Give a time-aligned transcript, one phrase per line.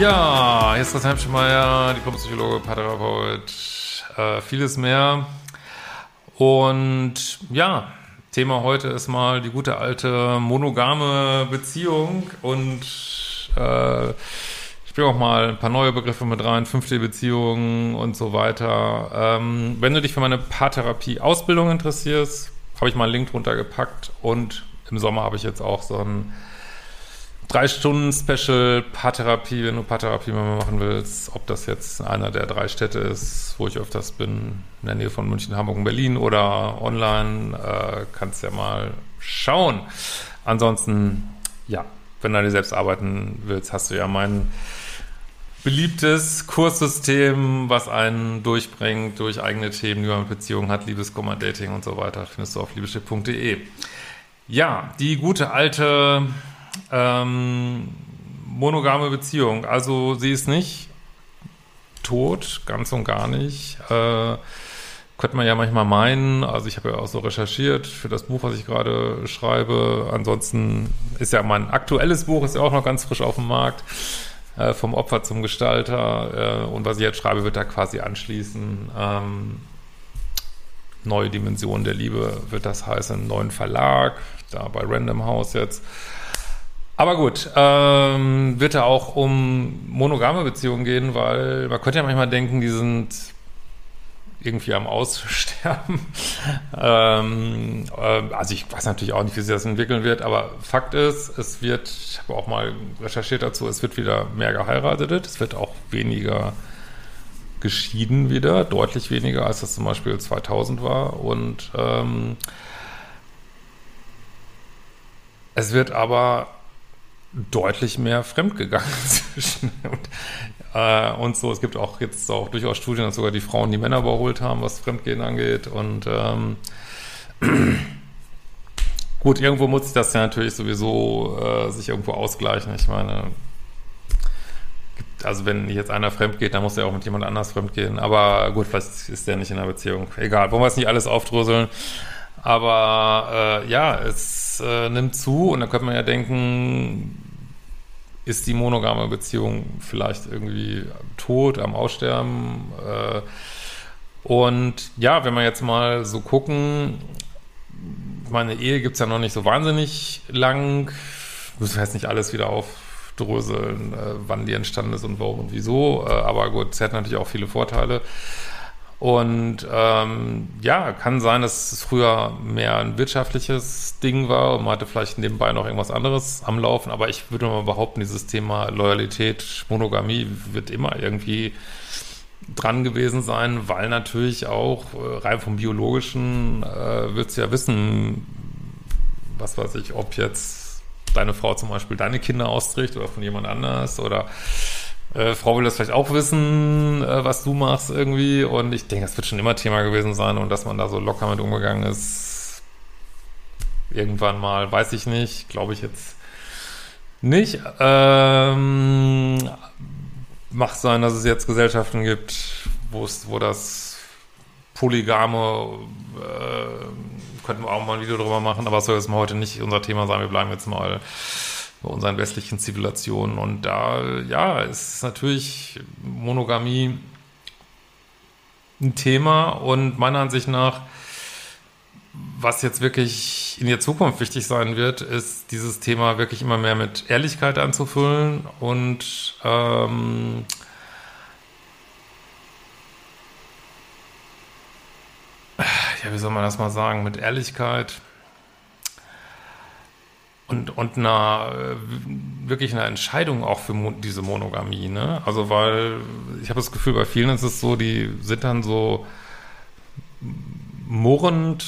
[0.00, 3.52] Ja, hier ist Christian Hemschmeier, Diplompsychologe, Paartherapeut,
[4.16, 5.26] äh, vieles mehr.
[6.36, 7.88] Und ja,
[8.30, 12.80] Thema heute ist mal die gute alte monogame Beziehung und
[13.56, 14.10] äh,
[14.86, 19.10] ich bringe auch mal ein paar neue Begriffe mit rein, fünfte Beziehungen und so weiter.
[19.12, 24.12] Ähm, wenn du dich für meine Paartherapie-Ausbildung interessierst, habe ich mal einen Link drunter gepackt
[24.22, 26.32] und im Sommer habe ich jetzt auch so ein
[27.48, 32.46] drei Stunden Special Paartherapie, wenn du Paartherapie mal machen willst, ob das jetzt einer der
[32.46, 36.18] drei Städte ist, wo ich öfters bin, in der Nähe von München, Hamburg und Berlin
[36.18, 39.80] oder online, äh, kannst ja mal schauen.
[40.44, 41.28] Ansonsten,
[41.66, 41.84] ja,
[42.20, 44.52] wenn du dir selbst arbeiten willst, hast du ja mein
[45.64, 51.74] beliebtes Kurssystem, was einen durchbringt durch eigene Themen, die man mit Beziehungen hat, Liebeskummer, Dating
[51.74, 53.58] und so weiter, findest du auf liebeschiff.de.
[54.46, 56.26] Ja, die gute alte
[56.90, 57.88] ähm,
[58.46, 59.64] monogame Beziehung.
[59.64, 60.88] Also sie ist nicht
[62.02, 63.78] tot, ganz und gar nicht.
[63.90, 64.36] Äh,
[65.16, 66.44] könnte man ja manchmal meinen.
[66.44, 70.10] Also ich habe ja auch so recherchiert für das Buch, was ich gerade schreibe.
[70.12, 73.82] Ansonsten ist ja mein aktuelles Buch, ist ja auch noch ganz frisch auf dem Markt.
[74.56, 76.64] Äh, vom Opfer zum Gestalter.
[76.64, 78.90] Äh, und was ich jetzt schreibe, wird da quasi anschließen.
[78.96, 79.60] Ähm,
[81.04, 84.16] Neue Dimension der Liebe wird das heißen, neuen Verlag,
[84.50, 85.82] da bei Random House jetzt.
[86.98, 92.28] Aber gut, ähm, wird da auch um monogame Beziehungen gehen, weil man könnte ja manchmal
[92.28, 93.14] denken, die sind
[94.40, 96.00] irgendwie am Aussterben.
[96.76, 100.94] ähm, äh, also ich weiß natürlich auch nicht, wie sich das entwickeln wird, aber Fakt
[100.94, 105.38] ist, es wird, ich habe auch mal recherchiert dazu, es wird wieder mehr geheiratet, es
[105.38, 106.52] wird auch weniger
[107.60, 112.36] geschieden wieder, deutlich weniger, als das zum Beispiel 2000 war und ähm,
[115.54, 116.48] es wird aber
[117.50, 120.08] deutlich mehr fremdgegangen zwischen und,
[120.74, 121.52] äh, und so.
[121.52, 124.62] Es gibt auch jetzt auch durchaus Studien, dass sogar die Frauen die Männer überholt haben,
[124.62, 125.66] was Fremdgehen angeht.
[125.66, 126.56] Und ähm,
[129.20, 132.74] gut, irgendwo muss sich das ja natürlich sowieso äh, sich irgendwo ausgleichen.
[132.74, 133.24] Ich meine,
[135.22, 137.98] also wenn jetzt einer fremd geht, dann muss er auch mit jemand anders fremd gehen.
[137.98, 140.08] Aber gut, vielleicht ist der nicht in einer Beziehung.
[140.16, 141.68] Egal, wollen wir es nicht alles aufdröseln.
[142.42, 147.27] Aber äh, ja, es äh, nimmt zu und da könnte man ja denken,
[148.28, 150.84] ist die monogame Beziehung vielleicht irgendwie
[151.16, 152.72] tot, am Aussterben?
[152.86, 153.20] Äh,
[154.22, 156.98] und ja, wenn wir jetzt mal so gucken,
[158.30, 160.90] meine Ehe gibt es ja noch nicht so wahnsinnig lang.
[161.54, 165.52] Ich muss jetzt nicht alles wieder aufdröseln, äh, wann die entstanden ist und warum und
[165.52, 166.04] wieso.
[166.06, 168.02] Äh, aber gut, es hat natürlich auch viele Vorteile.
[169.00, 174.72] Und ähm, ja, kann sein, dass es früher mehr ein wirtschaftliches Ding war und man
[174.72, 176.90] hatte vielleicht nebenbei noch irgendwas anderes am Laufen.
[176.90, 181.52] Aber ich würde mal behaupten, dieses Thema Loyalität, Monogamie wird immer irgendwie
[182.56, 188.26] dran gewesen sein, weil natürlich auch äh, rein vom biologischen äh, willst ja wissen,
[189.38, 190.82] was weiß ich, ob jetzt
[191.14, 194.26] deine Frau zum Beispiel deine Kinder austrägt oder von jemand anders oder
[195.14, 198.44] äh, Frau will das vielleicht auch wissen, äh, was du machst irgendwie.
[198.44, 200.98] Und ich denke, das wird schon immer Thema gewesen sein und dass man da so
[200.98, 202.62] locker mit umgegangen ist.
[203.90, 206.16] Irgendwann mal, weiß ich nicht, glaube ich jetzt
[207.22, 207.60] nicht.
[207.80, 209.38] Ähm,
[210.50, 213.96] macht sein, dass es jetzt Gesellschaften gibt, wo es, wo das
[214.74, 215.78] polygame,
[216.16, 219.34] äh, könnten wir auch mal ein Video drüber machen, aber es soll jetzt mal heute
[219.34, 220.20] nicht unser Thema sein.
[220.20, 221.00] Wir bleiben jetzt mal
[221.82, 223.38] bei unseren westlichen Zivilisationen.
[223.38, 226.98] Und da, ja, ist natürlich Monogamie
[228.80, 230.82] ein Thema und meiner Ansicht nach,
[232.40, 236.74] was jetzt wirklich in der Zukunft wichtig sein wird, ist dieses Thema wirklich immer mehr
[236.74, 240.44] mit Ehrlichkeit anzufüllen und ähm,
[245.58, 248.00] ja, wie soll man das mal sagen, mit Ehrlichkeit
[250.48, 255.22] und, und einer, äh, wirklich eine Entscheidung auch für mo diese Monogamie, ne?
[255.26, 255.96] Also, weil
[256.42, 259.06] ich habe das Gefühl, bei vielen ist es so, die sind dann so
[260.88, 261.64] murrend,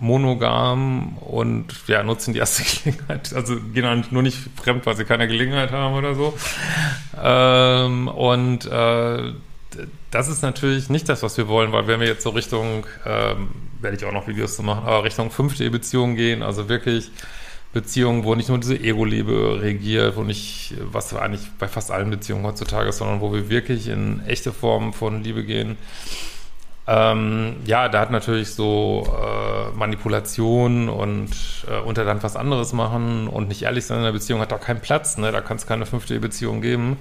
[0.00, 3.32] monogam und ja, nutzen die erste Gelegenheit.
[3.32, 6.34] Also gehen dann nur nicht fremd, weil sie keine Gelegenheit haben oder so.
[7.22, 9.32] Ähm, und äh,
[10.10, 13.48] das ist natürlich nicht das, was wir wollen, weil wenn wir jetzt so Richtung, ähm,
[13.80, 17.10] werde ich auch noch Videos zu machen, aber Richtung fünfte Beziehung gehen, also wirklich
[17.74, 22.46] Beziehungen, wo nicht nur diese Ego-Liebe regiert, wo nicht, was eigentlich bei fast allen Beziehungen
[22.46, 25.76] heutzutage ist, sondern wo wir wirklich in echte Formen von Liebe gehen.
[26.86, 31.30] Ähm, ja, da hat natürlich so äh, Manipulation und
[31.66, 34.58] äh, unter dann was anderes machen und nicht ehrlich sein in der Beziehung hat da
[34.58, 35.32] keinen Platz, ne?
[35.32, 36.98] Da kann es keine fünfte Beziehung geben.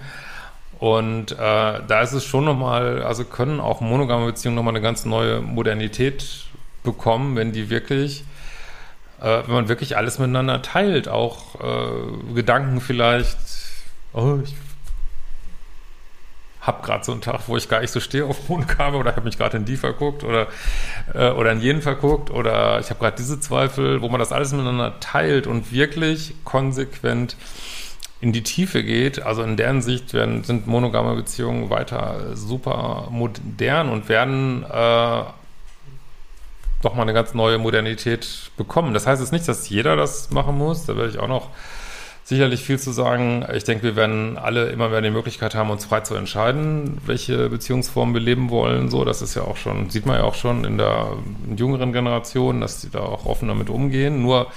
[0.79, 5.05] Und äh, da ist es schon nochmal, also können auch monogame Beziehungen nochmal eine ganz
[5.05, 6.45] neue Modernität
[6.83, 8.23] bekommen, wenn die wirklich,
[9.23, 13.37] äh, wenn man wirklich alles miteinander teilt, auch äh, Gedanken vielleicht,
[14.11, 14.53] oh, ich
[16.59, 19.25] hab gerade so einen Tag, wo ich gar nicht so stehe auf Mondkabel oder habe
[19.25, 20.47] mich gerade in die verguckt oder,
[21.13, 24.51] äh, oder in jenen verguckt oder ich habe gerade diese Zweifel, wo man das alles
[24.51, 27.37] miteinander teilt und wirklich konsequent
[28.19, 29.21] in die Tiefe geht.
[29.21, 35.23] Also in deren Sicht werden, sind monogame Beziehungen weiter super modern und werden äh,
[36.83, 38.93] doch mal eine ganz neue Modernität bekommen.
[38.93, 40.85] Das heißt jetzt nicht, dass jeder das machen muss.
[40.85, 41.49] Da werde ich auch noch
[42.23, 43.45] sicherlich viel zu sagen.
[43.53, 47.49] Ich denke, wir werden alle immer mehr die Möglichkeit haben, uns frei zu entscheiden, welche
[47.49, 48.89] Beziehungsformen wir leben wollen.
[48.89, 51.17] So, das ist ja auch schon, sieht man ja auch schon in der
[51.55, 54.21] jüngeren Generation, dass die da auch offen damit umgehen.
[54.21, 54.47] Nur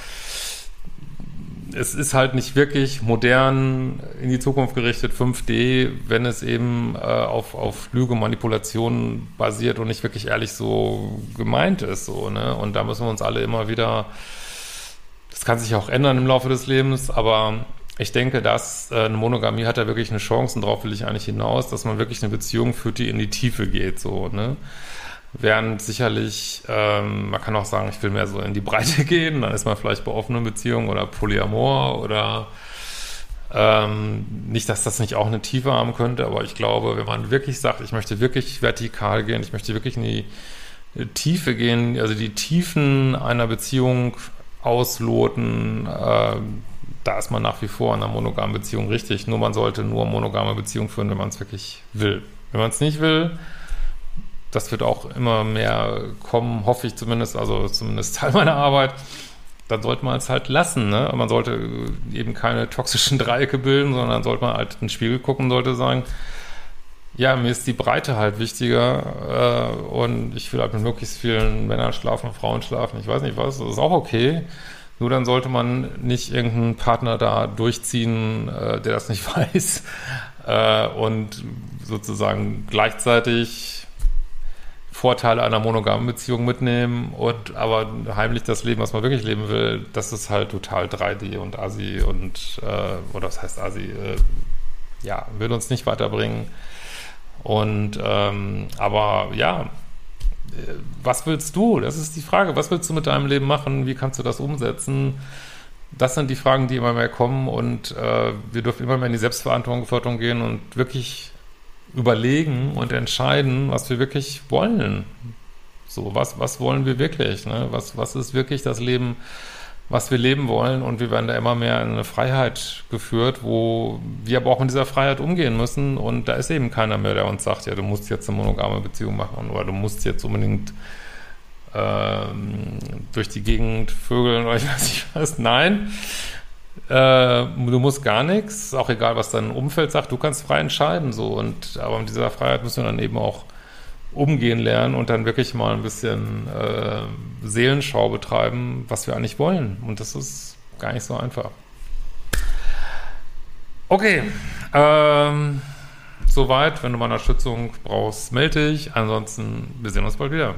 [1.77, 6.99] es ist halt nicht wirklich modern in die Zukunft gerichtet 5D, wenn es eben äh,
[6.99, 12.07] auf, auf Lüge, Manipulation basiert und nicht wirklich ehrlich so gemeint ist.
[12.07, 12.55] So, ne?
[12.57, 14.07] Und da müssen wir uns alle immer wieder
[15.37, 17.67] das kann sich auch ändern im Laufe des Lebens, aber
[17.99, 21.05] ich denke, dass äh, eine Monogamie hat da wirklich eine Chance und darauf will ich
[21.05, 24.57] eigentlich hinaus, dass man wirklich eine Beziehung führt, die in die Tiefe geht, so, ne?
[25.33, 29.43] Während sicherlich, ähm, man kann auch sagen, ich will mehr so in die Breite gehen,
[29.43, 32.47] dann ist man vielleicht bei offenen Beziehungen oder Polyamor oder
[33.53, 37.31] ähm, nicht, dass das nicht auch eine Tiefe haben könnte, aber ich glaube, wenn man
[37.31, 40.25] wirklich sagt, ich möchte wirklich vertikal gehen, ich möchte wirklich in die
[41.15, 44.17] Tiefe gehen, also die Tiefen einer Beziehung
[44.63, 45.87] ausloten.
[45.87, 46.37] Äh,
[47.05, 49.27] da ist man nach wie vor in einer monogamen Beziehung richtig.
[49.27, 52.23] Nur man sollte nur monogame Beziehung führen, wenn man es wirklich will.
[52.51, 53.39] Wenn man es nicht will,
[54.57, 58.95] das wird auch immer mehr kommen, hoffe ich zumindest, also zumindest Teil meiner Arbeit,
[59.69, 60.89] dann sollte man es halt lassen.
[60.89, 61.13] Ne?
[61.15, 61.61] Man sollte
[62.13, 66.05] eben keine toxischen Dreiecke bilden, sondern sollte man halt in den Spiegel gucken, sollte sagen,
[67.19, 71.67] ja, mir ist die Breite halt wichtiger äh, und ich will halt mit möglichst vielen
[71.67, 74.43] Männern schlafen, Frauen schlafen, ich weiß nicht was, das ist auch okay.
[74.99, 79.83] Nur dann sollte man nicht irgendeinen Partner da durchziehen, äh, der das nicht weiß
[80.47, 81.45] äh, und
[81.85, 83.86] sozusagen gleichzeitig
[84.97, 89.85] Vorteile einer monogamen Beziehung mitnehmen und aber heimlich das Leben, was man wirklich leben will,
[89.93, 94.17] das ist halt total 3D und Asi und äh, oder was heißt Asi, äh,
[95.03, 96.51] ja, will uns nicht weiterbringen.
[97.43, 99.69] Und ähm, aber ja,
[101.03, 101.79] was willst du?
[101.81, 102.57] Das ist die Frage.
[102.57, 103.85] Was willst du mit deinem Leben machen?
[103.85, 105.19] Wie kannst du das umsetzen?
[105.93, 109.13] Das sind die Fragen, die immer mehr kommen und äh, wir dürfen immer mehr in
[109.13, 111.33] die Selbstverantwortung gehen und wirklich
[111.95, 115.05] überlegen und entscheiden, was wir wirklich wollen.
[115.89, 117.47] So, was, was wollen wir wirklich?
[117.47, 117.69] Ne?
[117.71, 119.17] Was, was ist wirklich das Leben,
[119.89, 124.01] was wir leben wollen und wir werden da immer mehr in eine Freiheit geführt, wo
[124.25, 127.27] wir aber auch mit dieser Freiheit umgehen müssen und da ist eben keiner mehr, der
[127.27, 130.73] uns sagt, ja, du musst jetzt eine monogame Beziehung machen oder du musst jetzt unbedingt
[131.73, 132.79] ähm,
[133.13, 135.39] durch die Gegend vögeln oder ich weiß nicht was.
[135.39, 135.93] Nein,
[136.89, 141.13] äh, du musst gar nichts, auch egal, was dein Umfeld sagt, du kannst frei entscheiden
[141.13, 143.45] so und aber mit dieser Freiheit müssen wir dann eben auch
[144.13, 147.03] umgehen lernen und dann wirklich mal ein bisschen äh,
[147.43, 149.77] Seelenschau betreiben, was wir eigentlich wollen.
[149.87, 151.51] Und das ist gar nicht so einfach.
[153.89, 154.23] Okay,
[154.73, 155.61] ähm,
[156.27, 156.83] soweit.
[156.83, 158.95] Wenn du mal Unterstützung brauchst, melde dich.
[158.95, 160.55] Ansonsten, wir sehen uns bald wieder.